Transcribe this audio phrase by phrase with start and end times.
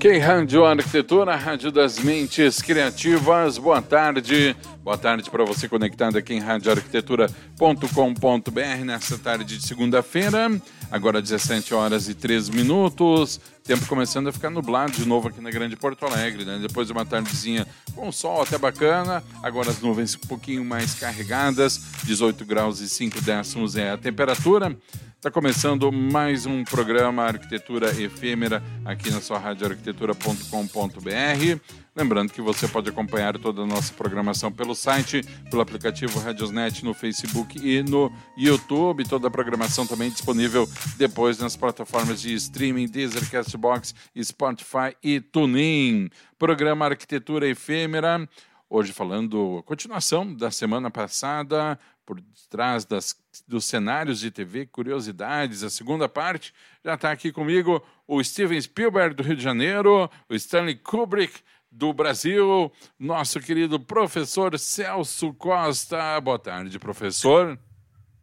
[0.00, 4.56] Ok, Rádio Arquitetura, Rádio das Mentes Criativas, boa tarde.
[4.82, 10.58] Boa tarde para você conectado aqui em radioarquitetura.com.br nessa tarde de segunda-feira,
[10.90, 13.38] agora 17 horas e 3 minutos.
[13.62, 16.58] Tempo começando a ficar nublado de novo aqui na Grande Porto Alegre, né?
[16.66, 21.78] Depois de uma tardezinha com sol até bacana, agora as nuvens um pouquinho mais carregadas,
[22.04, 24.74] 18 graus e 5 décimos é a temperatura.
[25.20, 31.60] Está começando mais um programa Arquitetura Efêmera aqui na sua radioarquitetura.com.br.
[31.94, 36.94] Lembrando que você pode acompanhar toda a nossa programação pelo site, pelo aplicativo Radiosnet no
[36.94, 39.06] Facebook e no YouTube.
[39.06, 46.08] Toda a programação também disponível depois nas plataformas de streaming Deezer, Castbox, Spotify e TuneIn.
[46.38, 48.26] Programa Arquitetura Efêmera.
[48.70, 53.14] Hoje falando continuação da semana passada, por trás das,
[53.46, 56.52] dos cenários de TV, curiosidades, a segunda parte.
[56.84, 61.92] Já está aqui comigo o Steven Spielberg do Rio de Janeiro, o Stanley Kubrick do
[61.92, 66.20] Brasil, nosso querido professor Celso Costa.
[66.20, 67.58] Boa tarde, professor.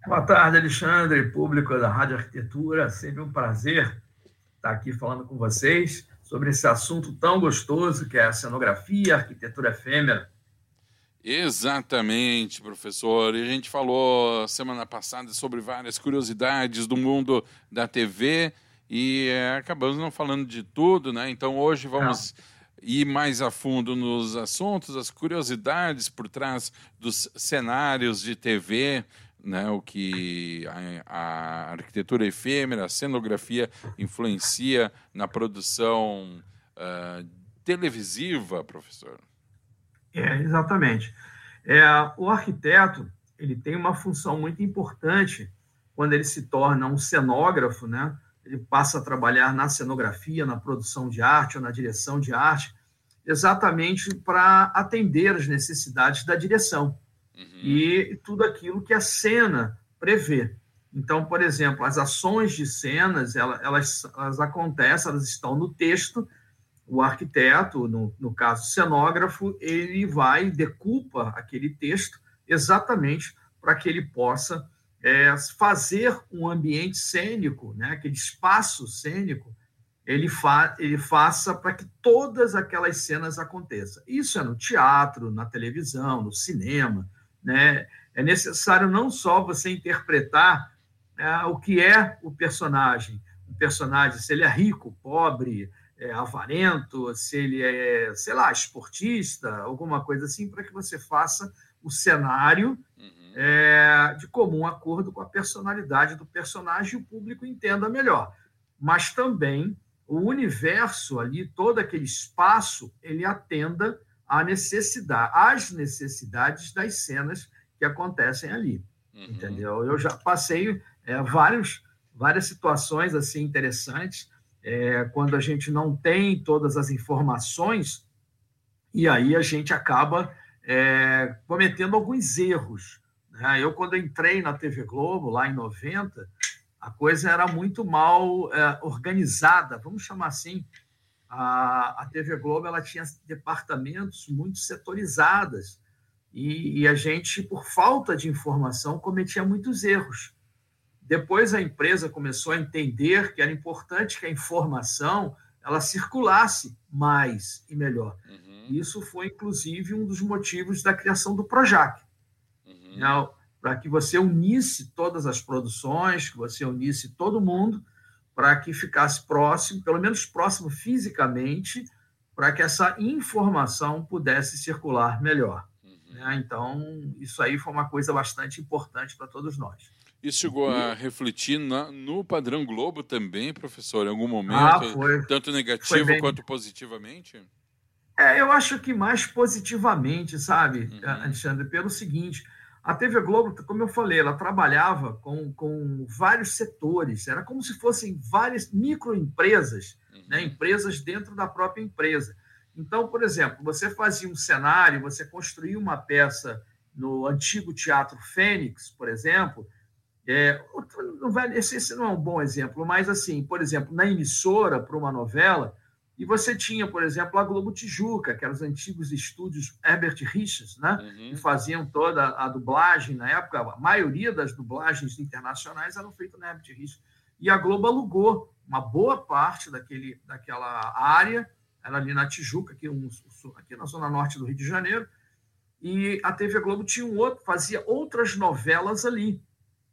[0.06, 2.90] Boa tarde, Alexandre, público da Rádio Arquitetura.
[2.90, 4.02] Sempre um prazer
[4.56, 9.18] estar aqui falando com vocês sobre esse assunto tão gostoso que é a cenografia, a
[9.20, 10.30] arquitetura efêmera.
[11.30, 13.36] Exatamente, professor.
[13.36, 18.54] E a gente falou semana passada sobre várias curiosidades do mundo da TV
[18.90, 21.30] e é, acabamos não falando de tudo, né?
[21.30, 22.90] Então hoje vamos não.
[22.90, 29.04] ir mais a fundo nos assuntos, as curiosidades por trás dos cenários de TV,
[29.44, 29.70] né?
[29.70, 30.66] O que
[31.06, 33.70] a, a arquitetura efêmera, a cenografia
[34.00, 36.42] influencia na produção
[36.78, 37.28] uh,
[37.66, 39.20] televisiva, professor.
[40.20, 41.14] É, exatamente.
[41.66, 41.84] É,
[42.18, 45.52] o arquiteto ele tem uma função muito importante
[45.96, 48.16] quando ele se torna um cenógrafo, né?
[48.46, 52.74] Ele passa a trabalhar na cenografia, na produção de arte ou na direção de arte,
[53.26, 56.98] exatamente para atender as necessidades da direção
[57.36, 57.60] uhum.
[57.62, 60.56] e tudo aquilo que a cena prevê.
[60.94, 66.28] Então, por exemplo, as ações de cenas, elas, elas, elas acontecem, elas estão no texto,
[66.88, 74.02] o arquiteto, no, no caso cenógrafo, ele vai decupa aquele texto exatamente para que ele
[74.02, 74.66] possa
[75.04, 79.54] é, fazer um ambiente cênico, né, aquele espaço cênico,
[80.06, 84.02] ele, fa ele faça para que todas aquelas cenas aconteçam.
[84.08, 87.10] Isso é no teatro, na televisão, no cinema.
[87.44, 87.86] Né?
[88.16, 90.72] É necessário não só você interpretar
[91.18, 95.70] é, o que é o personagem, o personagem, se ele é rico, pobre,
[96.00, 101.52] é, avarento, se ele é, sei lá, esportista, alguma coisa assim, para que você faça
[101.82, 103.34] o cenário uhum.
[103.36, 108.34] é, de comum acordo com a personalidade do personagem e o público entenda melhor.
[108.80, 109.76] Mas também
[110.08, 117.86] o universo ali, todo aquele espaço, ele atenda à necessidade, às necessidades das cenas que
[117.86, 118.84] acontecem ali.
[119.14, 119.26] Uhum.
[119.26, 119.84] Entendeu?
[119.84, 124.30] Eu já passei é, vários, várias situações assim interessantes
[124.68, 128.06] é, quando a gente não tem todas as informações,
[128.94, 130.30] e aí a gente acaba
[130.62, 133.00] é, cometendo alguns erros.
[133.32, 133.64] Né?
[133.64, 136.30] Eu, quando entrei na TV Globo, lá em 90,
[136.82, 140.66] a coisa era muito mal é, organizada, vamos chamar assim.
[141.30, 145.80] A, a TV Globo ela tinha departamentos muito setorizadas,
[146.34, 150.36] e, e a gente, por falta de informação, cometia muitos erros.
[151.08, 157.66] Depois a empresa começou a entender que era importante que a informação ela circulasse mais
[157.70, 158.18] e melhor.
[158.30, 158.68] Uhum.
[158.70, 162.02] Isso foi, inclusive, um dos motivos da criação do Projac.
[162.66, 162.98] Uhum.
[162.98, 163.30] Né?
[163.62, 167.84] Para que você unisse todas as produções, que você unisse todo mundo,
[168.36, 171.86] para que ficasse próximo, pelo menos próximo fisicamente,
[172.36, 175.68] para que essa informação pudesse circular melhor.
[175.84, 176.14] Uhum.
[176.14, 176.36] Né?
[176.36, 179.97] Então, isso aí foi uma coisa bastante importante para todos nós.
[180.22, 185.26] Isso chegou a refletir na, no padrão Globo também, professor, em algum momento, ah, foi,
[185.26, 187.42] tanto negativo quanto positivamente?
[188.18, 191.08] É, eu acho que mais positivamente, sabe, uhum.
[191.08, 192.44] Alexandre, pelo seguinte,
[192.84, 197.78] a TV Globo, como eu falei, ela trabalhava com, com vários setores, era como se
[197.78, 200.24] fossem várias microempresas, uhum.
[200.30, 202.36] né, empresas dentro da própria empresa.
[202.76, 206.62] Então, por exemplo, você fazia um cenário, você construía uma peça
[206.96, 209.68] no antigo Teatro Fênix, por exemplo.
[210.28, 210.62] É,
[211.54, 215.12] esse, esse não é um bom exemplo, mas assim, por exemplo, na emissora para uma
[215.12, 215.74] novela,
[216.18, 220.78] e você tinha, por exemplo, a Globo Tijuca, que eram os antigos estúdios Herbert Richards,
[220.80, 220.98] né?
[221.00, 221.30] Uhum.
[221.30, 223.60] que faziam toda a dublagem na época.
[223.60, 227.00] A maioria das dublagens internacionais eram feitas na Herbert Richards.
[227.40, 231.48] E a Globo alugou uma boa parte daquele, daquela área,
[231.84, 233.08] era ali na Tijuca, aqui, um,
[233.56, 235.08] aqui na zona norte do Rio de Janeiro,
[235.80, 239.40] e a TV Globo tinha um outro, fazia outras novelas ali.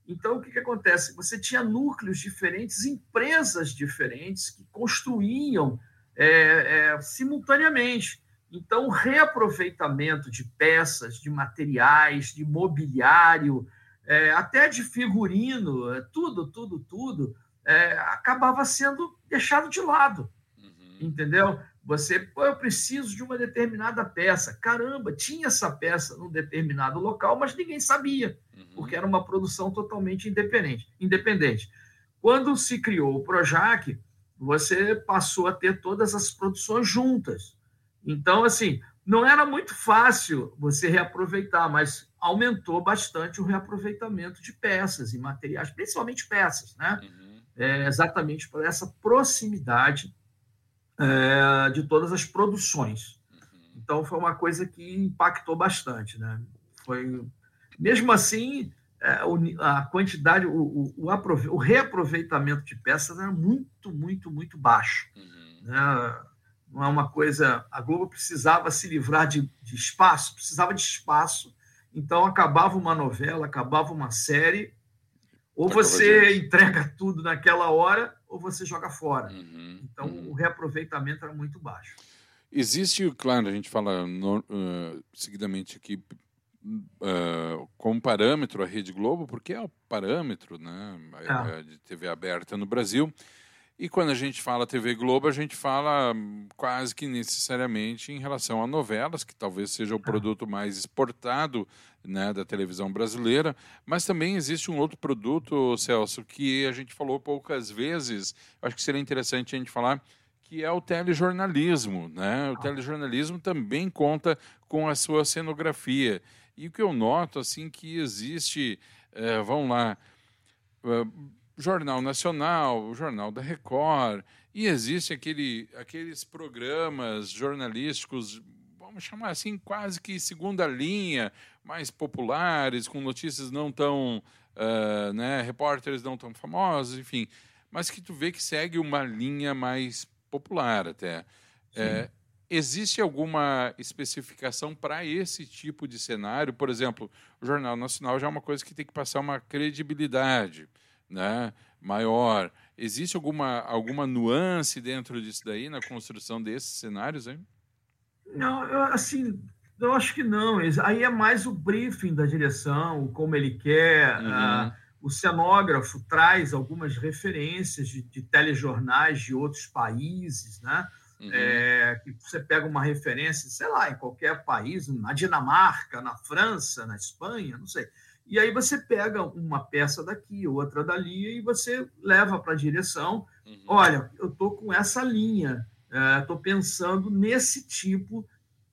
[0.06, 1.14] Então, o que, que acontece?
[1.16, 5.80] Você tinha núcleos diferentes, empresas diferentes que construíam
[6.16, 8.22] é, é, simultaneamente.
[8.52, 13.66] Então, o reaproveitamento de peças, de materiais, de mobiliário,
[14.06, 17.34] é, até de figurino, é, tudo, tudo, tudo,
[17.64, 20.30] é, acabava sendo deixado de lado.
[20.58, 20.98] Uhum.
[21.00, 21.58] Entendeu?
[21.86, 24.54] Você, pô, eu preciso de uma determinada peça.
[24.54, 28.66] Caramba, tinha essa peça num determinado local, mas ninguém sabia, uhum.
[28.74, 30.88] porque era uma produção totalmente independente.
[30.98, 31.70] independente.
[32.22, 33.98] Quando se criou o Projac,
[34.38, 37.56] você passou a ter todas as produções juntas.
[38.04, 45.12] Então, assim, não era muito fácil você reaproveitar, mas aumentou bastante o reaproveitamento de peças
[45.12, 46.98] e materiais, principalmente peças, né?
[47.02, 47.42] Uhum.
[47.56, 50.12] É, exatamente por essa proximidade
[50.98, 53.20] é, de todas as produções.
[53.30, 53.72] Uhum.
[53.76, 56.40] Então, foi uma coisa que impactou bastante, né?
[56.84, 57.24] Foi,
[57.78, 59.20] mesmo assim, é,
[59.58, 65.08] a quantidade, o, o, o, o, reaproveitamento de peças era muito, muito, muito baixo.
[65.16, 65.60] Uhum.
[65.62, 66.16] Né?
[66.72, 67.64] Não é uma coisa.
[67.70, 71.54] A Globo precisava se livrar de, de espaço, precisava de espaço.
[71.94, 74.74] Então acabava uma novela, acabava uma série,
[75.54, 79.32] ou você entrega tudo naquela hora, ou você joga fora.
[79.32, 79.80] Uhum.
[79.84, 80.30] Então uhum.
[80.30, 81.94] o reaproveitamento era muito baixo.
[82.50, 86.02] Existe, claro, a gente fala no, uh, seguidamente aqui
[86.64, 90.98] uh, como parâmetro a Rede Globo, porque é o parâmetro né,
[91.58, 91.62] é.
[91.62, 93.12] de TV aberta no Brasil.
[93.78, 96.14] E quando a gente fala TV Globo, a gente fala
[96.56, 101.66] quase que necessariamente em relação a novelas, que talvez seja o produto mais exportado
[102.06, 103.56] né, da televisão brasileira.
[103.84, 108.34] Mas também existe um outro produto, Celso, que a gente falou poucas vezes.
[108.60, 110.02] Acho que seria interessante a gente falar
[110.44, 112.08] que é o telejornalismo.
[112.08, 112.50] Né?
[112.50, 116.22] O telejornalismo também conta com a sua cenografia.
[116.56, 118.78] E o que eu noto, assim, que existe,
[119.12, 119.96] é, vamos lá,
[120.84, 121.06] é,
[121.56, 124.22] Jornal Nacional, Jornal da Record,
[124.54, 128.40] e existe aquele, aqueles programas jornalísticos,
[128.84, 131.32] vamos chamar assim, quase que segunda linha,
[131.62, 134.22] mais populares, com notícias não tão,
[134.56, 137.26] uh, né, repórteres não tão famosos, enfim,
[137.70, 141.24] mas que tu vê que segue uma linha mais popular até.
[141.74, 142.08] É,
[142.50, 146.52] Existe alguma especificação para esse tipo de cenário?
[146.52, 147.10] Por exemplo,
[147.40, 150.68] o Jornal Nacional já é uma coisa que tem que passar uma credibilidade
[151.08, 152.52] né, maior.
[152.76, 157.26] Existe alguma, alguma nuance dentro disso daí, na construção desses cenários?
[157.26, 157.44] Hein?
[158.34, 159.40] Não, eu, assim,
[159.80, 160.58] eu acho que não.
[160.82, 164.20] Aí é mais o briefing da direção, como ele quer.
[164.20, 164.68] Uhum.
[164.68, 164.72] Uh,
[165.02, 170.88] o cenógrafo traz algumas referências de, de telejornais de outros países, né?
[171.20, 171.30] Uhum.
[171.32, 176.86] É, que você pega uma referência, sei lá, em qualquer país, na Dinamarca, na França,
[176.86, 177.86] na Espanha, não sei.
[178.26, 183.26] E aí você pega uma peça daqui, outra dali, e você leva para a direção.
[183.46, 183.64] Uhum.
[183.68, 185.66] Olha, eu estou com essa linha,
[186.20, 188.26] estou é, pensando nesse tipo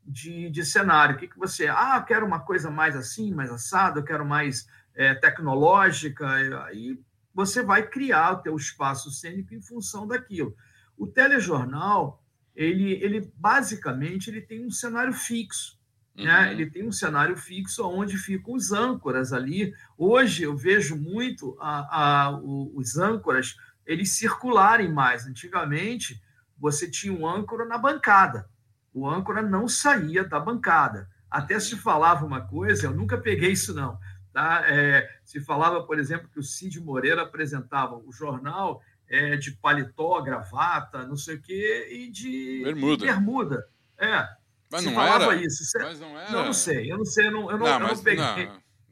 [0.05, 1.15] de, de cenário.
[1.15, 1.67] O que, que você.
[1.67, 6.27] Ah, quero uma coisa mais assim, mais assada, eu quero mais é, tecnológica.
[6.65, 6.99] Aí
[7.33, 10.55] você vai criar o teu espaço cênico em função daquilo.
[10.97, 12.21] O telejornal
[12.55, 15.79] ele, ele basicamente ele tem um cenário fixo.
[16.15, 16.23] Né?
[16.23, 16.27] Uhum.
[16.27, 16.51] Né?
[16.51, 19.73] Ele tem um cenário fixo onde ficam os âncoras ali.
[19.97, 25.25] Hoje eu vejo muito a, a, os âncoras eles circularem mais.
[25.25, 26.21] Antigamente
[26.61, 28.47] você tinha um âncora na bancada.
[28.93, 31.09] O âncora não saía da bancada.
[31.29, 33.97] Até se falava uma coisa, eu nunca peguei isso não.
[34.31, 34.63] Tá?
[34.67, 40.21] É, se falava, por exemplo, que o Cid Moreira apresentava o jornal é, de paletó,
[40.21, 43.05] gravata, não sei o quê, e de bermuda.
[43.05, 43.67] bermuda.
[43.97, 44.27] É.
[44.71, 45.35] Mas não falava era.
[45.35, 45.63] isso.
[45.79, 46.31] Mas não era.
[46.31, 48.45] Não, não sei, eu não sei, eu não, eu não, não, eu não peguei.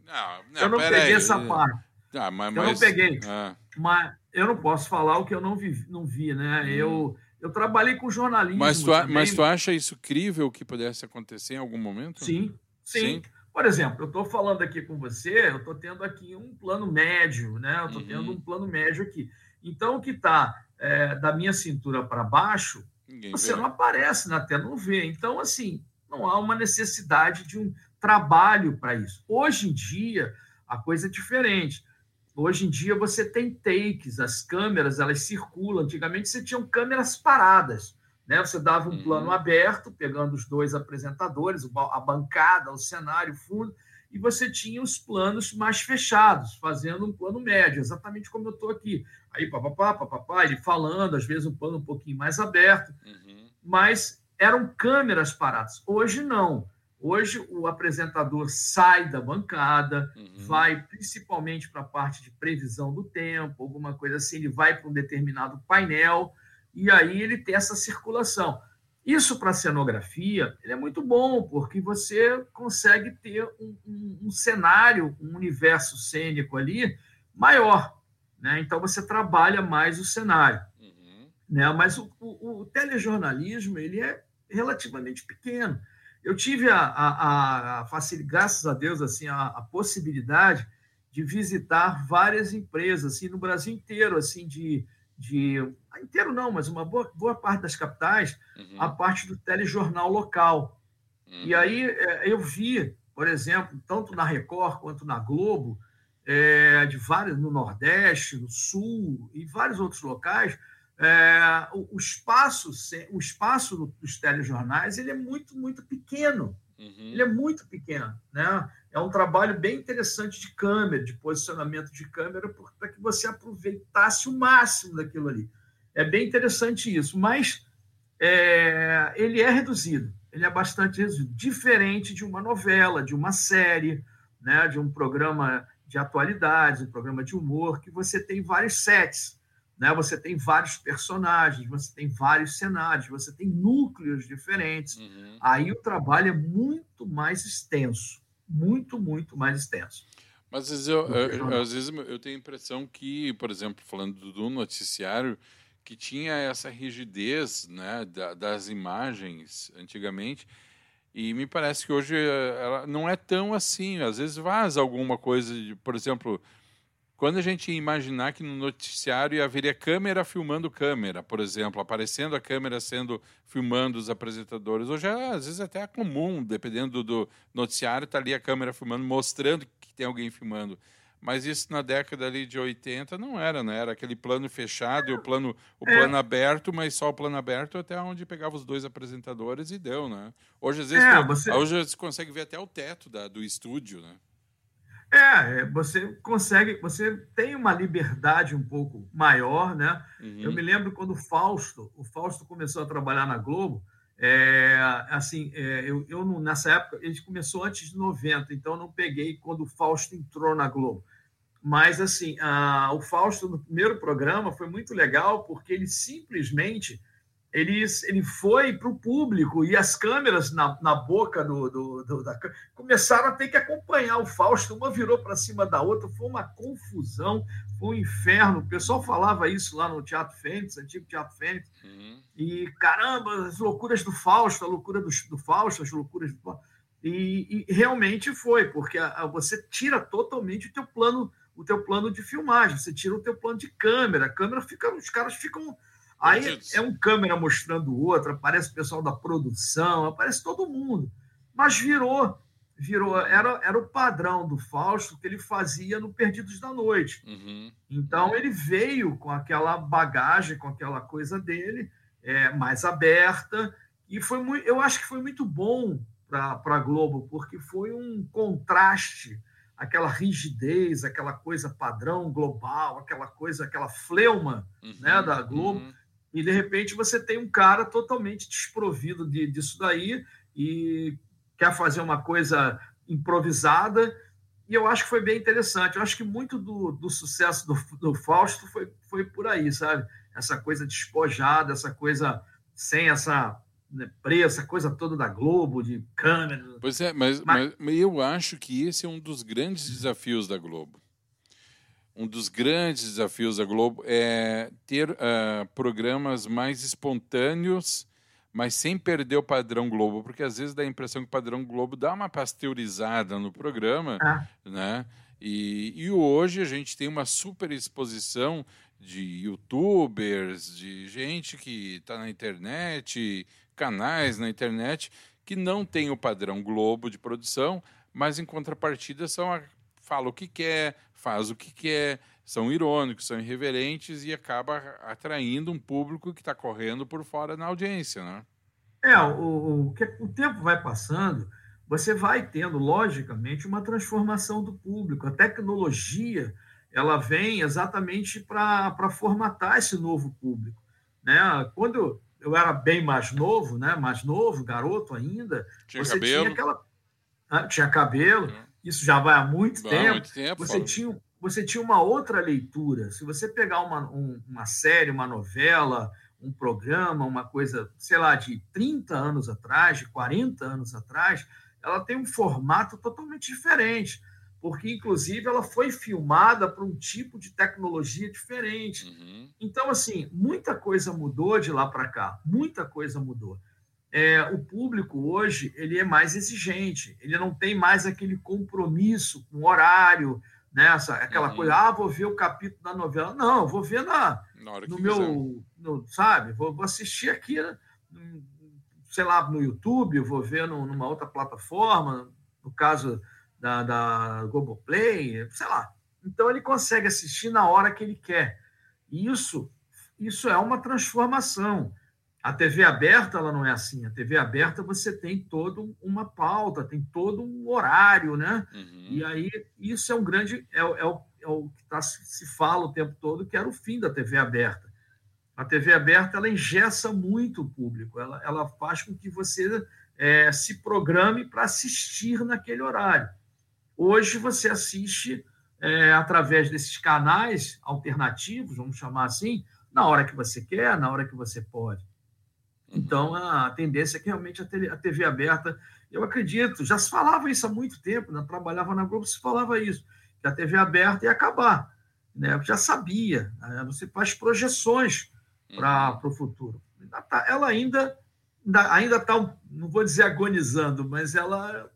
[0.06, 1.14] Não, não, eu não peguei aí.
[1.14, 1.80] essa parte.
[2.16, 3.20] Ah, mas, eu não peguei.
[3.26, 3.56] Ah.
[3.78, 6.64] Mas eu não posso falar o que eu não vi, não vi né?
[6.64, 6.68] Hum.
[6.68, 8.60] Eu, eu trabalhei com jornalismo.
[8.60, 12.24] Mas tu, mas tu acha isso crível que pudesse acontecer em algum momento?
[12.24, 12.54] Sim,
[12.84, 13.00] sim.
[13.00, 13.22] sim.
[13.54, 17.60] Por exemplo, eu estou falando aqui com você, eu estou tendo aqui um plano médio,
[17.60, 17.80] né?
[17.82, 18.08] Eu estou uhum.
[18.08, 19.30] tendo um plano médio aqui.
[19.64, 23.58] Então, o que está é, da minha cintura para baixo Ninguém você vê.
[23.58, 25.04] não aparece na tela, não vê.
[25.06, 29.24] Então, assim, não há uma necessidade de um trabalho para isso.
[29.28, 30.34] Hoje em dia,
[30.68, 31.84] a coisa é diferente.
[32.42, 35.84] Hoje em dia você tem takes, as câmeras elas circulam.
[35.84, 38.40] Antigamente você tinha câmeras paradas, né?
[38.40, 39.04] Você dava um uhum.
[39.04, 43.76] plano aberto, pegando os dois apresentadores, a bancada, o cenário, o fundo,
[44.10, 48.72] e você tinha os planos mais fechados, fazendo um plano médio, exatamente como eu estou
[48.72, 49.06] aqui.
[49.32, 53.50] Aí, papapá, papapá, ele falando, às vezes um plano um pouquinho mais aberto, uhum.
[53.62, 55.84] mas eram câmeras paradas.
[55.86, 56.66] Hoje não.
[57.02, 60.34] Hoje o apresentador sai da bancada, uhum.
[60.36, 64.90] vai principalmente para a parte de previsão do tempo, alguma coisa assim, ele vai para
[64.90, 66.34] um determinado painel
[66.74, 68.62] e aí ele tem essa circulação.
[69.06, 75.18] Isso para a cenografia é muito bom, porque você consegue ter um, um, um, cenário,
[75.20, 76.98] um universo cênico ali
[77.34, 77.98] maior.
[78.40, 78.60] Né?
[78.60, 80.62] Então você trabalha mais o cenário.
[80.80, 81.30] Uhum.
[81.50, 81.72] Né?
[81.74, 85.80] Mas o, o, o, telejornalismo ele é relativamente pequeno.
[86.24, 90.68] Eu tive a, a, a facilidade, graças a Deus, assim, a, a, possibilidade
[91.12, 94.86] de visitar várias empresas assim, no Brasil inteiro, assim, de,
[95.18, 95.58] de
[96.04, 98.82] inteiro não, mas uma boa, boa parte das capitais, uhum.
[98.82, 100.80] a parte do telejornal local.
[101.28, 101.44] Uhum.
[101.46, 105.80] E aí é, eu vi, por exemplo, tanto na Record quanto na Globo,
[106.26, 110.60] é, de vários no Nordeste, no Sul e vários outros locais,
[111.00, 112.70] é, o, o, espaço,
[113.10, 116.58] o espaço dos telejornais ele é muito, muito pequeno.
[116.78, 116.94] Uhum.
[116.98, 118.14] Ele é muito pequeno.
[118.34, 118.70] Né?
[118.92, 124.28] É um trabalho bem interessante de câmera, de posicionamento de câmera, para que você aproveitasse
[124.28, 125.50] o máximo daquilo ali.
[125.96, 127.66] É bem interessante isso, mas
[128.20, 130.14] é, ele é reduzido.
[130.34, 134.04] Ele é bastante reduzido, diferente de uma novela, de uma série,
[134.42, 139.39] né, de um programa de atualidades, um programa de humor, que você tem vários sets
[139.80, 139.94] né?
[139.96, 144.98] Você tem vários personagens, você tem vários cenários, você tem núcleos diferentes.
[144.98, 145.38] Uhum.
[145.40, 150.06] Aí o trabalho é muito mais extenso, muito, muito mais extenso.
[150.52, 154.32] Mas às vezes eu, eu, às vezes eu tenho a impressão que, por exemplo, falando
[154.34, 155.38] do noticiário,
[155.86, 158.06] que tinha essa rigidez né,
[158.38, 160.48] das imagens antigamente,
[161.14, 164.02] e me parece que hoje ela não é tão assim.
[164.02, 166.42] Às vezes vaza alguma coisa, de, por exemplo,
[167.20, 172.40] quando a gente imaginar que no noticiário haveria câmera filmando câmera, por exemplo, aparecendo a
[172.40, 174.88] câmera sendo filmando os apresentadores.
[174.88, 179.04] Hoje, é, às vezes, até é comum, dependendo do noticiário, tá ali a câmera filmando,
[179.04, 180.80] mostrando que tem alguém filmando.
[181.20, 183.78] Mas isso na década ali de 80 não era, né?
[183.78, 185.98] Era aquele plano fechado e o plano, o é.
[185.98, 186.20] plano é.
[186.20, 190.34] aberto, mas só o plano aberto até onde pegava os dois apresentadores e deu, né?
[190.62, 191.52] Hoje, às vezes, é, você...
[191.52, 194.16] hoje você consegue ver até o teto da, do estúdio, né?
[195.12, 200.06] É, é, você consegue, você tem uma liberdade um pouco maior, né?
[200.22, 200.40] Uhum.
[200.40, 203.84] Eu me lembro quando o Fausto, o Fausto começou a trabalhar na Globo,
[204.22, 204.78] é,
[205.10, 209.38] assim, é, eu, eu nessa época, ele começou antes de 90, então eu não peguei
[209.38, 211.04] quando o Fausto entrou na Globo.
[211.62, 217.02] Mas, assim, a, o Fausto, no primeiro programa, foi muito legal, porque ele simplesmente
[217.52, 222.24] ele, ele foi para o público e as câmeras na, na boca do, do, do,
[222.24, 222.40] da
[222.76, 226.44] começaram a ter que acompanhar o Fausto, uma virou para cima da outra, foi uma
[226.44, 227.44] confusão,
[227.80, 228.60] foi um inferno.
[228.60, 232.22] O pessoal falava isso lá no Teatro Fênix, antigo Teatro Fênix, uhum.
[232.38, 236.60] e caramba, as loucuras do Fausto, a loucura do, do Fausto, as loucuras do
[237.04, 241.82] e, e realmente foi, porque a, a, você tira totalmente o teu plano, o teu
[241.84, 245.36] plano de filmagem, você tira o teu plano de câmera, a câmera fica, os caras
[245.36, 245.78] ficam
[246.20, 251.10] Aí é um câmera mostrando o outro, aparece o pessoal da produção, aparece todo mundo.
[251.56, 252.38] Mas virou,
[252.78, 257.24] virou, era, era o padrão do Fausto que ele fazia no Perdidos da Noite.
[257.26, 257.72] Uhum.
[257.90, 261.90] Então ele veio com aquela bagagem, com aquela coisa dele,
[262.22, 263.74] é, mais aberta,
[264.10, 268.28] e foi muito, eu acho que foi muito bom para a Globo, porque foi um
[268.32, 269.40] contraste
[269.78, 275.94] aquela rigidez, aquela coisa padrão global, aquela coisa, aquela fleuma uhum, né, da Globo, uhum
[276.34, 280.24] e de repente você tem um cara totalmente desprovido de, disso daí
[280.56, 281.18] e
[281.58, 284.16] quer fazer uma coisa improvisada.
[284.68, 285.96] E eu acho que foi bem interessante.
[285.96, 290.06] Eu acho que muito do, do sucesso do, do Fausto foi, foi por aí, sabe?
[290.36, 292.42] Essa coisa despojada, essa coisa
[292.76, 293.60] sem essa
[293.92, 294.10] né,
[294.44, 296.64] essa coisa toda da Globo, de câmera.
[296.80, 297.74] Pois é, mas, mas...
[297.80, 301.02] mas eu acho que esse é um dos grandes desafios da Globo
[302.20, 305.16] um dos grandes desafios da Globo é ter uh,
[305.74, 308.06] programas mais espontâneos,
[308.52, 311.64] mas sem perder o padrão Globo, porque às vezes dá a impressão que o padrão
[311.64, 314.46] Globo dá uma pasteurizada no programa, ah.
[314.66, 315.06] né?
[315.40, 318.66] E, e, hoje a gente tem uma super exposição
[319.00, 323.48] de youtubers, de gente que está na internet,
[323.78, 325.10] canais na internet,
[325.46, 329.62] que não tem o padrão Globo de produção, mas em contrapartida são a,
[330.02, 335.72] fala o que quer, faz o que quer, são irônicos, são irreverentes e acaba atraindo
[335.72, 338.46] um público que está correndo por fora na audiência, né?
[339.04, 341.50] É, o, o, o tempo vai passando,
[341.88, 345.28] você vai tendo, logicamente, uma transformação do público.
[345.28, 346.54] A tecnologia
[346.92, 350.82] ela vem exatamente para formatar esse novo público.
[351.24, 351.38] Né?
[351.76, 353.96] Quando eu era bem mais novo, né?
[353.96, 356.44] mais novo, garoto ainda, tinha você cabelo.
[356.44, 356.86] tinha aquela.
[357.50, 358.69] Ah, tinha cabelo, é.
[358.84, 360.14] Isso já vai há muito vai tempo.
[360.14, 363.12] Muito tempo você, tinha, você tinha uma outra leitura.
[363.12, 368.36] Se você pegar uma, um, uma série, uma novela, um programa, uma coisa, sei lá,
[368.36, 371.48] de 30 anos atrás, de 40 anos atrás,
[371.84, 374.22] ela tem um formato totalmente diferente
[374.62, 379.06] porque inclusive ela foi filmada para um tipo de tecnologia diferente.
[379.06, 379.50] Uhum.
[379.60, 383.60] Então, assim, muita coisa mudou de lá para cá, muita coisa mudou.
[384.12, 389.66] É, o público hoje ele é mais exigente, ele não tem mais aquele compromisso com
[389.66, 390.42] horário,
[390.74, 390.88] né?
[390.88, 391.56] Essa, aquela uhum.
[391.56, 393.34] coisa, ah, vou ver o capítulo da novela.
[393.34, 397.58] Não, vou ver na, na no meu, no, sabe, vou, vou assistir aqui,
[399.10, 402.32] sei lá, no YouTube, vou ver no, numa outra plataforma,
[402.64, 403.22] no caso
[403.60, 405.92] da, da Globoplay, sei lá.
[406.26, 408.60] Então ele consegue assistir na hora que ele quer.
[409.12, 409.72] E isso,
[410.20, 411.94] isso é uma transformação.
[412.42, 414.06] A TV aberta ela não é assim.
[414.06, 418.66] A TV aberta você tem toda uma pauta, tem todo um horário, né?
[418.74, 419.08] Uhum.
[419.10, 422.86] E aí isso é um grande é, é, o, é o que tá, se fala
[422.86, 424.90] o tempo todo que era o fim da TV aberta.
[425.56, 428.18] A TV aberta ela engessa muito o público.
[428.20, 429.86] Ela, ela faz com que você
[430.18, 433.30] é, se programe para assistir naquele horário.
[433.98, 435.46] Hoje você assiste
[435.82, 441.26] é, através desses canais alternativos, vamos chamar assim, na hora que você quer, na hora
[441.26, 442.09] que você pode.
[442.92, 445.80] Então, a tendência é que realmente a TV aberta,
[446.12, 448.44] eu acredito, já se falava isso há muito tempo, né?
[448.48, 450.04] trabalhava na Globo, se falava isso,
[450.42, 451.94] que a TV aberta ia acabar.
[452.36, 452.54] Né?
[452.54, 453.84] Eu já sabia, né?
[453.86, 455.32] você faz projeções
[455.76, 456.30] para uhum.
[456.30, 456.82] o futuro.
[457.30, 458.18] Tá, ela ainda
[458.92, 461.90] ainda está, não vou dizer agonizando, mas ela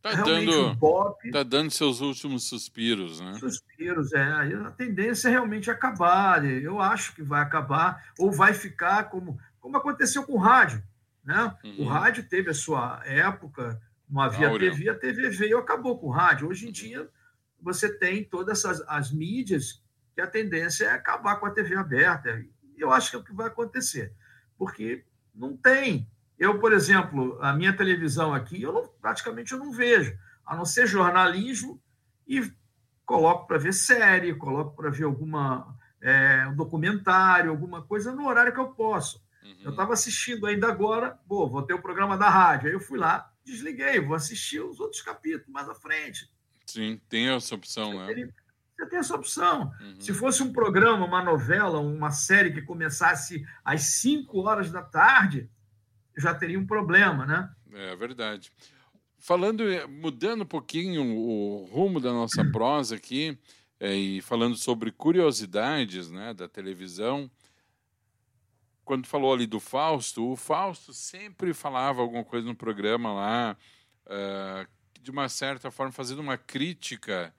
[0.00, 3.34] Tá dando, pop, tá dando seus últimos suspiros, né?
[3.34, 4.22] Suspiros, é.
[4.64, 6.44] A tendência é realmente acabar.
[6.44, 10.82] Eu acho que vai acabar, ou vai ficar como, como aconteceu com o rádio.
[11.24, 11.56] Né?
[11.64, 11.76] Uhum.
[11.80, 14.56] O rádio teve a sua época, não havia.
[14.58, 16.48] TV, a TV veio e acabou com o rádio.
[16.48, 16.72] Hoje em uhum.
[16.72, 17.08] dia,
[17.60, 19.82] você tem todas as, as mídias
[20.14, 22.44] que a tendência é acabar com a TV aberta.
[22.76, 24.12] Eu acho que é o que vai acontecer,
[24.56, 29.72] porque não tem eu, por exemplo, a minha televisão aqui, eu não, praticamente eu não
[29.72, 30.16] vejo,
[30.46, 31.82] a não ser jornalismo
[32.26, 32.50] e
[33.04, 38.52] coloco para ver série, coloco para ver alguma é, um documentário, alguma coisa no horário
[38.52, 39.20] que eu posso.
[39.42, 39.56] Uhum.
[39.62, 42.68] Eu estava assistindo ainda agora, pô, vou ter o programa da rádio.
[42.68, 46.30] Aí eu fui lá, desliguei, vou assistir os outros capítulos mais à frente.
[46.66, 48.32] Sim, tem essa opção, você né?
[48.76, 49.72] você tem essa opção.
[49.80, 50.00] Uhum.
[50.00, 55.50] Se fosse um programa, uma novela, uma série que começasse às 5 horas da tarde,
[56.16, 57.50] já teria um problema, né?
[57.72, 58.52] É verdade.
[59.18, 63.38] Falando, mudando um pouquinho o rumo da nossa prosa aqui,
[63.80, 67.30] é, e falando sobre curiosidades né, da televisão,
[68.88, 73.56] quando falou ali do Fausto, o Fausto sempre falava alguma coisa no programa lá,
[74.06, 74.66] uh,
[75.02, 77.34] de uma certa forma fazendo uma crítica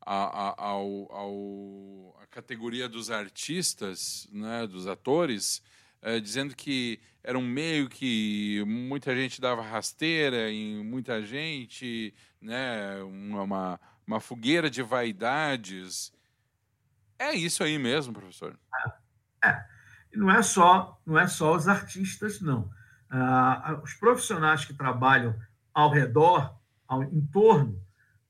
[0.00, 5.62] a, a, ao, ao, à categoria dos artistas, né, dos atores,
[6.02, 13.02] uh, dizendo que era um meio que muita gente dava rasteira em muita gente, né?
[13.02, 16.10] uma, uma fogueira de vaidades.
[17.18, 18.58] É isso aí mesmo, professor?
[19.44, 19.73] É.
[20.14, 20.18] é.
[20.18, 22.70] Não é só, não é só os artistas, não.
[23.10, 25.36] Ah, os profissionais que trabalham
[25.72, 27.80] ao redor, ao entorno,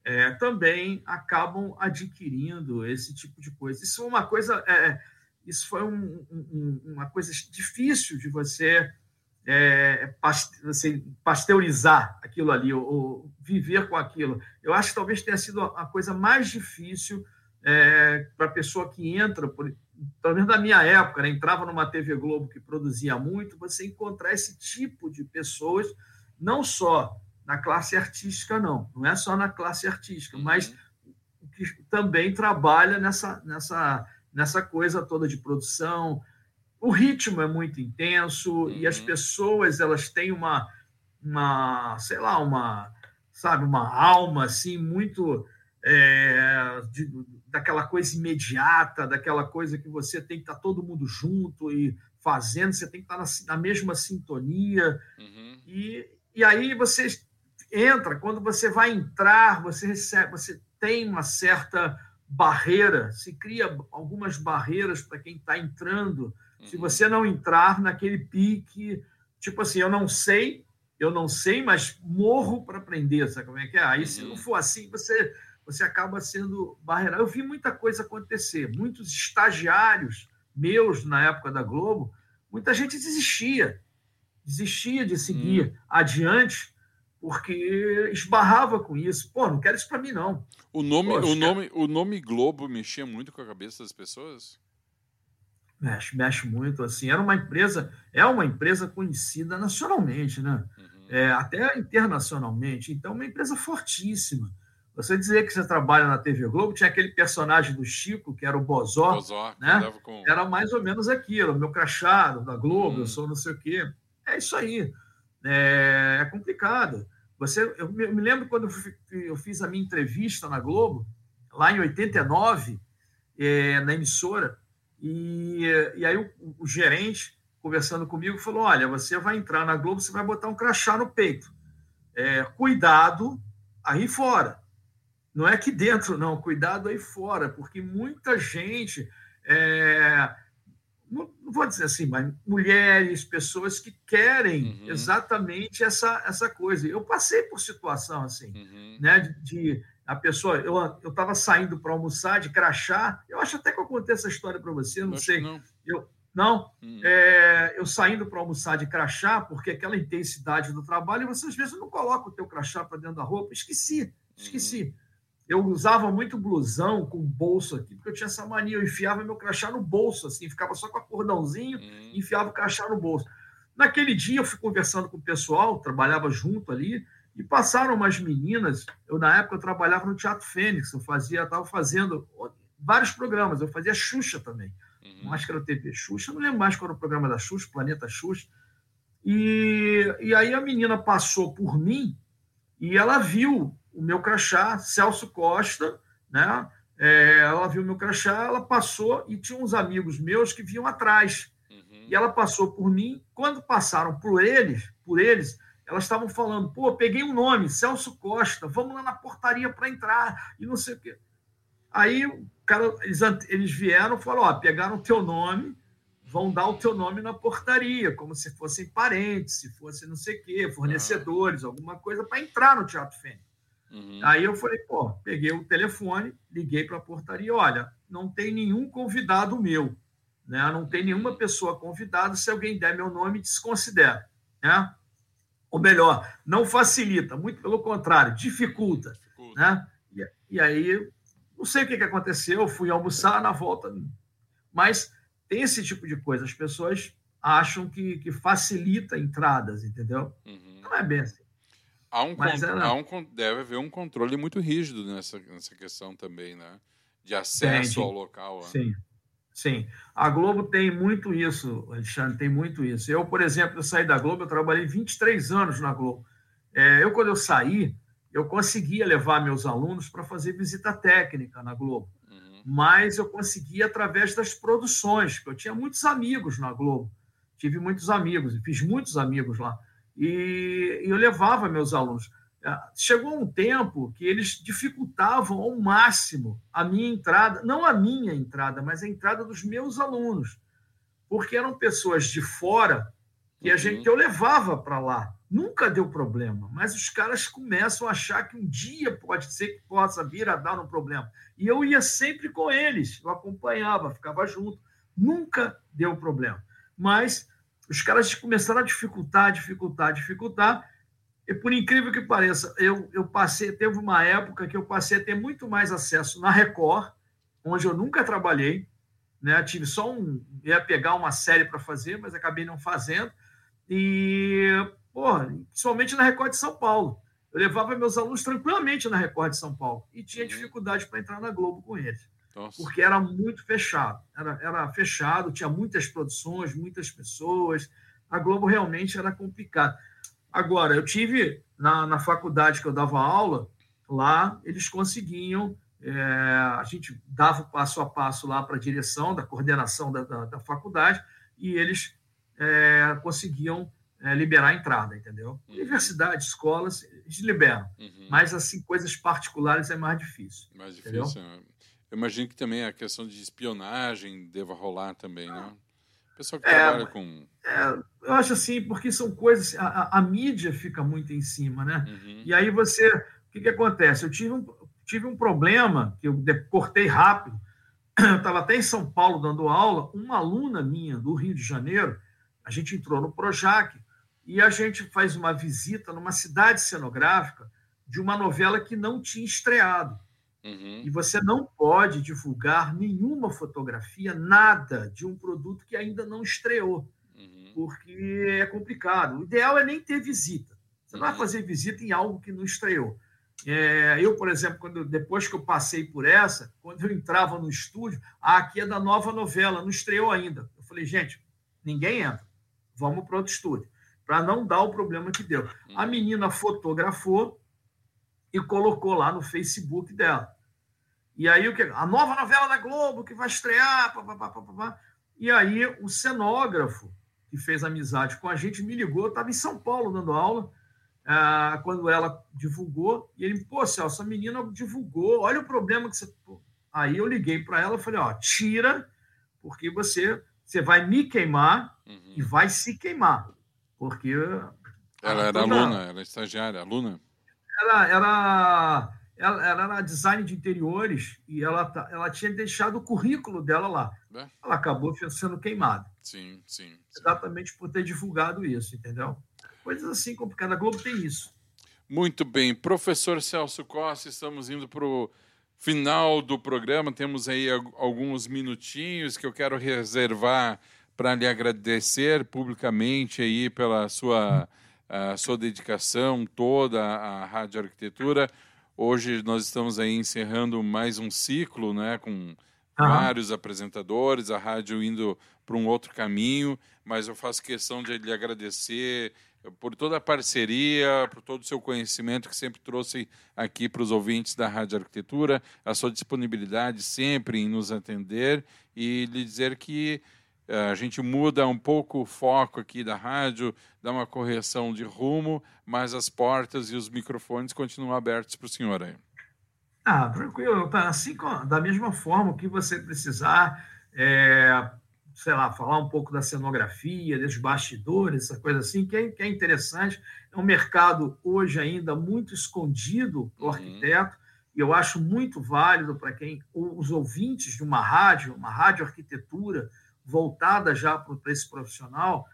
[0.04, 3.82] é, também acabam adquirindo esse tipo de coisa.
[3.82, 4.62] Isso é uma coisa.
[4.66, 5.00] É,
[5.46, 8.90] isso foi um, um, uma coisa difícil de você,
[9.46, 10.14] é,
[11.22, 14.40] pasteurizar aquilo ali, ou, ou, viver com aquilo.
[14.62, 17.24] Eu acho que talvez tenha sido a coisa mais difícil
[17.64, 19.74] é, para a pessoa que entra, por,
[20.22, 24.32] pelo menos na minha época, né, entrava numa TV Globo que produzia muito, você encontrar
[24.32, 25.86] esse tipo de pessoas,
[26.38, 30.74] não só na classe artística, não, não é só na classe artística, mas
[31.04, 31.48] uhum.
[31.56, 36.20] que também trabalha nessa, nessa nessa coisa toda de produção.
[36.80, 38.70] O ritmo é muito intenso uhum.
[38.70, 39.06] e as uhum.
[39.06, 40.68] pessoas elas têm uma,
[41.22, 42.92] uma, sei lá, uma,
[43.32, 45.46] sabe, uma alma assim muito
[45.82, 47.10] é, de,
[47.54, 51.96] daquela coisa imediata, daquela coisa que você tem que estar tá todo mundo junto e
[52.18, 54.98] fazendo, você tem que estar tá na, na mesma sintonia.
[55.16, 55.60] Uhum.
[55.64, 57.06] E, e aí você
[57.72, 61.96] entra, quando você vai entrar, você recebe, você tem uma certa
[62.28, 66.34] barreira, se cria algumas barreiras para quem está entrando.
[66.58, 66.66] Uhum.
[66.66, 69.00] Se você não entrar naquele pique,
[69.38, 70.66] tipo assim, eu não sei,
[70.98, 73.84] eu não sei, mas morro para aprender, sabe como é que é?
[73.84, 74.06] Aí, uhum.
[74.06, 74.36] se não uhum.
[74.38, 75.32] for assim, você
[75.64, 77.22] você acaba sendo barreirado.
[77.22, 82.12] Eu vi muita coisa acontecer, muitos estagiários meus na época da Globo,
[82.50, 83.80] muita gente desistia,
[84.44, 85.76] desistia de seguir hum.
[85.88, 86.74] adiante
[87.20, 89.32] porque esbarrava com isso.
[89.32, 90.46] Pô, não quero isso para mim não.
[90.70, 94.60] O nome, Pô, o nome, o nome Globo mexia muito com a cabeça das pessoas.
[95.80, 97.10] Mexe, mexe muito assim.
[97.10, 100.64] Era uma empresa, é uma empresa conhecida nacionalmente, né?
[100.76, 101.06] Uhum.
[101.08, 102.92] É, até internacionalmente.
[102.92, 104.52] Então, uma empresa fortíssima.
[104.96, 108.56] Você dizer que você trabalha na TV Globo, tinha aquele personagem do Chico, que era
[108.56, 109.92] o Bozó, Bozó né?
[110.02, 110.22] Com...
[110.26, 113.00] Era mais ou menos aquilo, meu crachado da Globo, hum.
[113.00, 113.92] eu sou não sei o quê.
[114.26, 114.92] É isso aí.
[115.44, 117.06] É, é complicado.
[117.38, 118.68] Você, eu me lembro quando
[119.10, 121.04] eu fiz a minha entrevista na Globo,
[121.52, 122.80] lá em 89,
[123.36, 124.56] é, na emissora,
[125.02, 125.64] e,
[125.96, 130.12] e aí o, o gerente, conversando comigo, falou: Olha, você vai entrar na Globo, você
[130.12, 131.52] vai botar um crachá no peito.
[132.14, 133.40] É, cuidado
[133.82, 134.63] aí fora
[135.34, 139.08] não é aqui dentro, não, cuidado aí fora, porque muita gente,
[139.44, 140.32] é,
[141.10, 144.90] não, não, vou dizer assim, mas mulheres, pessoas que querem uhum.
[144.90, 146.86] exatamente essa, essa coisa.
[146.86, 148.98] Eu passei por situação assim, uhum.
[149.00, 153.72] né, de, de, a pessoa, eu estava saindo para almoçar de crachá, eu acho até
[153.72, 155.40] que eu contei essa história para você, não sei.
[155.40, 155.60] Não.
[155.84, 157.00] Eu, não, uhum.
[157.04, 161.78] é, eu saindo para almoçar de crachá, porque aquela intensidade do trabalho, você às vezes
[161.78, 164.82] não coloca o teu crachá para dentro da roupa, esqueci, esqueci.
[164.84, 165.03] Uhum
[165.48, 169.36] eu usava muito blusão com bolso aqui, porque eu tinha essa mania, eu enfiava meu
[169.36, 172.10] crachá no bolso, assim, ficava só com a cordãozinho hum.
[172.12, 173.26] e enfiava o crachá no bolso.
[173.76, 177.04] Naquele dia eu fui conversando com o pessoal, trabalhava junto ali,
[177.36, 181.64] e passaram umas meninas, eu na época eu trabalhava no Teatro Fênix, eu fazia, estava
[181.64, 182.28] fazendo
[182.78, 184.72] vários programas, eu fazia Xuxa também,
[185.04, 185.30] uhum.
[185.30, 188.46] Máscara TV Xuxa, não lembro mais qual era o programa da Xuxa, Planeta Xuxa,
[189.24, 192.16] e, e aí a menina passou por mim
[192.78, 196.68] e ela viu o meu crachá, Celso Costa, né?
[196.98, 200.86] É, ela viu o meu crachá, ela passou e tinha uns amigos meus que vinham
[200.86, 201.52] atrás.
[201.70, 202.06] Uhum.
[202.08, 203.24] E ela passou por mim.
[203.34, 208.66] Quando passaram por eles, por eles, elas estavam falando: pô, peguei um nome, Celso Costa,
[208.66, 211.18] vamos lá na portaria para entrar e não sei o quê.
[211.90, 215.76] Aí o cara, eles, eles vieram e falaram: ó, pegaram o teu nome,
[216.22, 220.40] vão dar o teu nome na portaria, como se fossem parentes, se fosse não sei
[220.40, 223.53] o quê, fornecedores, alguma coisa, para entrar no Teatro Fênix.
[223.94, 224.20] Uhum.
[224.24, 228.90] Aí eu falei, pô, peguei o telefone, liguei para a portaria, olha, não tem nenhum
[228.90, 229.96] convidado meu,
[230.46, 230.70] né?
[230.72, 234.28] Não tem nenhuma pessoa convidada, se alguém der meu nome, desconsidera,
[234.60, 234.92] né?
[235.70, 239.60] Ou melhor, não facilita, muito pelo contrário, dificulta, dificulta.
[239.60, 239.86] né?
[240.12, 241.08] E, e, aí,
[241.56, 243.94] não sei o que, que aconteceu, fui almoçar na volta,
[244.72, 245.12] mas
[245.48, 250.34] tem esse tipo de coisa, as pessoas acham que, que facilita entradas, entendeu?
[250.44, 250.80] Uhum.
[250.82, 251.43] Não é bem assim.
[252.14, 252.36] Há um,
[252.80, 256.78] há um, deve haver um controle muito rígido nessa, nessa questão também, né?
[257.24, 258.60] De acesso ao local.
[258.60, 258.66] Né?
[258.66, 258.94] Sim,
[259.52, 259.86] sim.
[260.14, 263.10] A Globo tem muito isso, Alexandre, tem muito isso.
[263.10, 266.24] Eu, por exemplo, eu saí da Globo, eu trabalhei 23 anos na Globo.
[266.72, 267.96] É, eu, quando eu saí,
[268.32, 272.08] eu conseguia levar meus alunos para fazer visita técnica na Globo.
[272.30, 272.62] Uhum.
[272.64, 277.10] Mas eu conseguia através das produções, porque eu tinha muitos amigos na Globo.
[277.58, 279.76] Tive muitos amigos, fiz muitos amigos lá
[280.16, 282.30] e eu levava meus alunos.
[282.64, 288.32] É, chegou um tempo que eles dificultavam ao máximo a minha entrada, não a minha
[288.32, 290.58] entrada, mas a entrada dos meus alunos,
[291.28, 293.12] porque eram pessoas de fora
[293.60, 295.34] que a gente eu levava para lá.
[295.50, 299.82] Nunca deu problema, mas os caras começam a achar que um dia pode ser que
[299.86, 301.30] possa vir a dar um problema.
[301.56, 304.78] E eu ia sempre com eles, eu acompanhava, ficava junto.
[305.16, 306.62] Nunca deu problema.
[306.96, 307.48] Mas
[307.88, 310.90] os caras começaram a dificultar, dificultar, dificultar.
[311.46, 315.24] E por incrível que pareça, eu, eu passei, teve uma época que eu passei a
[315.24, 317.12] ter muito mais acesso na Record,
[317.62, 318.88] onde eu nunca trabalhei,
[319.42, 319.62] né?
[319.62, 323.30] Tive só um, ia pegar uma série para fazer, mas acabei não fazendo.
[323.88, 324.70] E,
[325.12, 327.20] porra, principalmente na Record de São Paulo.
[327.52, 331.40] Eu levava meus alunos tranquilamente na Record de São Paulo e tinha dificuldade para entrar
[331.40, 332.28] na Globo com eles.
[332.54, 332.82] Nossa.
[332.82, 334.22] porque era muito fechado.
[334.36, 337.90] Era, era fechado, tinha muitas produções, muitas pessoas.
[338.30, 339.96] A Globo realmente era complicado.
[340.52, 343.68] Agora, eu tive na, na faculdade que eu dava aula,
[344.08, 349.34] lá eles conseguiam é, a gente dava o passo a passo lá para a direção
[349.34, 351.24] da coordenação da, da, da faculdade
[351.56, 352.14] e eles
[352.58, 353.90] é, conseguiam
[354.20, 355.58] é, liberar a entrada, entendeu?
[355.68, 355.76] Uhum.
[355.76, 357.88] Universidade, escolas, eles liberam.
[357.98, 358.28] Uhum.
[358.30, 360.68] Mas, assim, coisas particulares é mais difícil.
[360.74, 361.60] Mais difícil, né?
[362.14, 365.72] Eu imagino que também a questão de espionagem deva rolar também, né?
[366.32, 367.44] O pessoal que é, trabalha com.
[367.64, 369.74] É, eu acho assim, porque são coisas.
[369.76, 372.04] A, a, a mídia fica muito em cima, né?
[372.06, 372.42] Uhum.
[372.44, 373.08] E aí você.
[373.08, 374.24] O que, que acontece?
[374.24, 374.64] Eu tive um,
[375.04, 377.60] tive um problema que eu cortei rápido.
[378.16, 380.08] Eu estava até em São Paulo dando aula.
[380.14, 382.16] Uma aluna minha do Rio de Janeiro,
[382.64, 383.92] a gente entrou no Projac
[384.46, 387.68] e a gente faz uma visita numa cidade cenográfica
[388.06, 390.16] de uma novela que não tinha estreado.
[390.64, 391.02] Uhum.
[391.04, 397.06] E você não pode divulgar nenhuma fotografia, nada de um produto que ainda não estreou,
[397.36, 397.72] uhum.
[397.74, 399.38] porque é complicado.
[399.38, 400.74] O ideal é nem ter visita.
[401.06, 401.22] Você uhum.
[401.22, 403.18] não vai fazer visita em algo que não estreou.
[403.66, 407.68] É, eu, por exemplo, quando, depois que eu passei por essa, quando eu entrava no
[407.68, 410.68] estúdio, ah, aqui é da nova novela, não estreou ainda.
[410.76, 411.40] Eu falei, gente,
[411.84, 412.44] ninguém entra,
[412.96, 413.88] vamos para outro estúdio
[414.24, 415.68] para não dar o problema que deu.
[415.94, 416.10] A uhum.
[416.10, 417.60] menina fotografou
[418.54, 420.48] e colocou lá no Facebook dela.
[421.36, 421.82] E aí o que?
[421.82, 425.00] A nova novela da Globo que vai estrear, pá, pá, pá,
[425.36, 427.12] E aí o cenógrafo
[427.50, 430.70] que fez amizade com a gente me ligou, estava em São Paulo dando aula,
[431.24, 436.16] ah, quando ela divulgou, e ele, pô, Celso, a menina divulgou, olha o problema que
[436.16, 436.32] você.
[436.92, 439.08] Aí eu liguei para ela e falei, ó, tira,
[439.60, 442.34] porque você, você vai me queimar uhum.
[442.36, 443.50] e vai se queimar.
[443.98, 444.32] Porque.
[445.22, 447.20] Ela era aluna, era estagiária, aluna?
[447.80, 453.88] Ela era, ela, era design de interiores e ela, ela tinha deixado o currículo dela
[453.88, 454.10] lá.
[454.34, 454.46] É.
[454.64, 456.04] Ela acabou sendo queimada.
[456.22, 456.98] Sim, sim, sim.
[457.18, 459.36] Exatamente por ter divulgado isso, entendeu?
[459.82, 460.76] Coisas assim complicadas.
[460.76, 461.52] A Globo tem isso.
[462.08, 462.74] Muito bem.
[462.74, 465.30] Professor Celso Costa, estamos indo para o
[465.78, 467.12] final do programa.
[467.12, 470.80] Temos aí alguns minutinhos que eu quero reservar
[471.16, 474.68] para lhe agradecer publicamente aí pela sua,
[475.36, 478.50] sua dedicação toda à rádio arquitetura.
[478.96, 482.54] Hoje nós estamos aí encerrando mais um ciclo, né, com uhum.
[482.96, 488.32] vários apresentadores, a rádio indo para um outro caminho, mas eu faço questão de lhe
[488.32, 489.32] agradecer
[489.80, 494.10] por toda a parceria, por todo o seu conhecimento que sempre trouxe aqui para os
[494.10, 500.20] ouvintes da Rádio Arquitetura, a sua disponibilidade sempre em nos atender e lhe dizer que
[500.68, 505.62] a gente muda um pouco o foco aqui da rádio, dá uma correção de rumo,
[505.84, 509.14] mas as portas e os microfones continuam abertos para o senhor aí.
[510.04, 510.88] Ah, tranquilo.
[510.88, 514.90] Tá, assim, da mesma forma que você precisar, é,
[515.34, 519.42] sei lá, falar um pouco da cenografia, dos bastidores, essa coisa assim, que é, que
[519.42, 520.22] é interessante.
[520.52, 523.74] É um mercado hoje ainda muito escondido para o uhum.
[523.74, 524.36] arquiteto,
[524.76, 529.88] e eu acho muito válido para quem, os ouvintes de uma rádio, uma rádio arquitetura,
[530.24, 532.46] voltada já para esse profissional,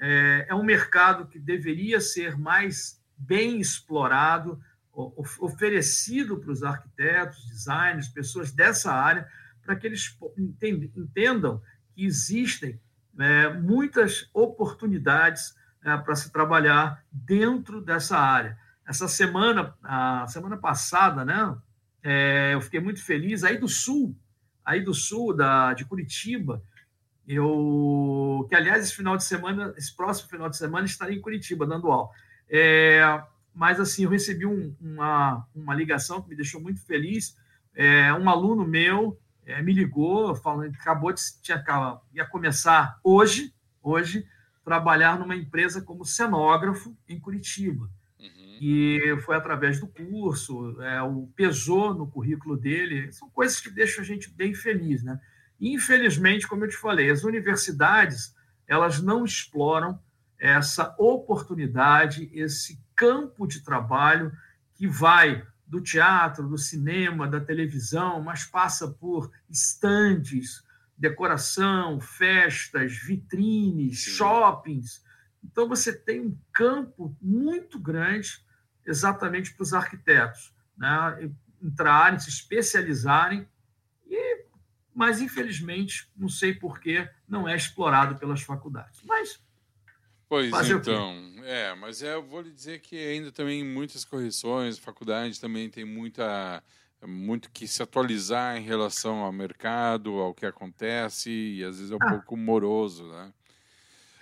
[0.00, 4.58] é, é um mercado que deveria ser mais bem explorado,
[4.92, 9.28] oferecido para os arquitetos, designers, pessoas dessa área,
[9.62, 10.16] para que eles
[10.96, 11.62] entendam
[11.94, 12.80] que existem
[13.18, 15.54] é, muitas oportunidades
[15.84, 18.58] é, para se trabalhar dentro dessa área.
[18.86, 21.56] Essa semana, a semana passada, né,
[22.02, 23.44] é, eu fiquei muito feliz.
[23.44, 24.16] Aí do sul,
[24.64, 26.62] aí do sul da, de Curitiba,
[27.32, 31.64] eu, que aliás, esse final de semana, esse próximo final de semana, estarei em Curitiba
[31.64, 32.10] dando aula.
[32.48, 33.22] É,
[33.54, 37.36] mas assim, eu recebi um, uma, uma ligação que me deixou muito feliz.
[37.74, 39.16] É, um aluno meu
[39.46, 41.62] é, me ligou, falando que acabou de tinha,
[42.12, 44.26] ia começar hoje, hoje,
[44.64, 47.88] trabalhar numa empresa como cenógrafo em Curitiba.
[48.18, 48.58] Uhum.
[48.60, 53.12] E foi através do curso, é, o pesou no currículo dele.
[53.12, 55.20] São coisas que deixam a gente bem feliz, né?
[55.60, 58.34] Infelizmente, como eu te falei, as universidades
[58.66, 60.00] elas não exploram
[60.38, 64.32] essa oportunidade, esse campo de trabalho
[64.74, 70.64] que vai do teatro, do cinema, da televisão, mas passa por estandes,
[70.96, 74.10] decoração, festas, vitrines, Sim.
[74.12, 75.04] shoppings.
[75.44, 78.44] Então, você tem um campo muito grande
[78.86, 81.30] exatamente para os arquitetos né?
[81.62, 83.46] entrarem, se especializarem
[84.94, 89.00] mas infelizmente, não sei porquê, não é explorado pelas faculdades.
[89.04, 89.40] Mas.
[90.28, 95.40] Pois então, é, mas é, eu vou lhe dizer que ainda também muitas correções, faculdade
[95.40, 96.62] também tem muita
[97.06, 101.94] muito que se atualizar em relação ao mercado, ao que acontece, e às vezes é
[101.94, 102.10] um ah.
[102.10, 103.32] pouco moroso, né?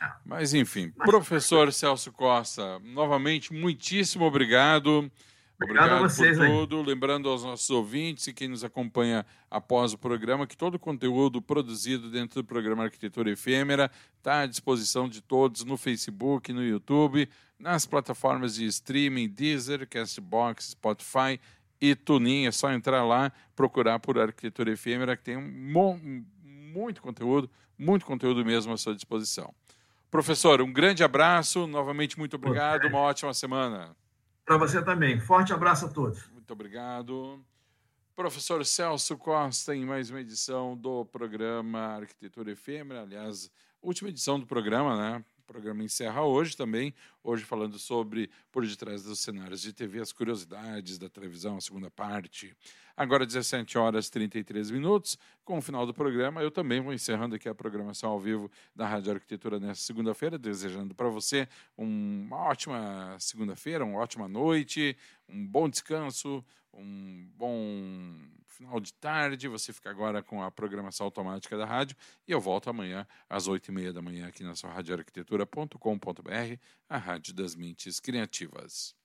[0.00, 0.16] Ah.
[0.24, 1.10] Mas enfim, Mas...
[1.10, 5.10] professor Celso Costa, novamente, muitíssimo obrigado.
[5.60, 6.80] Obrigado, Obrigado a vocês por tudo.
[6.80, 6.86] Aí.
[6.86, 11.42] Lembrando aos nossos ouvintes e quem nos acompanha após o programa que todo o conteúdo
[11.42, 17.28] produzido dentro do programa Arquitetura Efêmera está à disposição de todos no Facebook, no YouTube,
[17.58, 21.40] nas plataformas de streaming Deezer, Castbox, Spotify
[21.80, 22.46] e Tunin.
[22.46, 28.44] É só entrar lá, procurar por Arquitetura Efêmera, que tem um, muito conteúdo, muito conteúdo
[28.44, 29.52] mesmo à sua disposição.
[30.08, 33.96] Professor, um grande abraço, novamente muito obrigado, uma ótima semana.
[34.48, 35.20] Para você também.
[35.20, 36.26] Forte abraço a todos.
[36.30, 37.44] Muito obrigado.
[38.16, 43.50] Professor Celso Costa, em mais uma edição do programa Arquitetura Efêmera, aliás,
[43.82, 45.24] última edição do programa, né?
[45.48, 50.98] Programa encerra hoje também, hoje falando sobre por detrás dos cenários de TV, as curiosidades
[50.98, 52.54] da televisão, a segunda parte.
[52.94, 57.34] Agora 17 horas e 33 minutos, com o final do programa, eu também vou encerrando
[57.34, 63.16] aqui a programação ao vivo da Rádio Arquitetura nesta segunda-feira, desejando para você uma ótima
[63.18, 64.94] segunda-feira, uma ótima noite,
[65.26, 66.44] um bom descanso,
[66.78, 68.14] um bom
[68.46, 69.48] final de tarde.
[69.48, 73.68] Você fica agora com a programação automática da rádio e eu volto amanhã às oito
[73.68, 78.97] e meia da manhã aqui na sua radioarquitetura.com.br, a rádio das mentes criativas.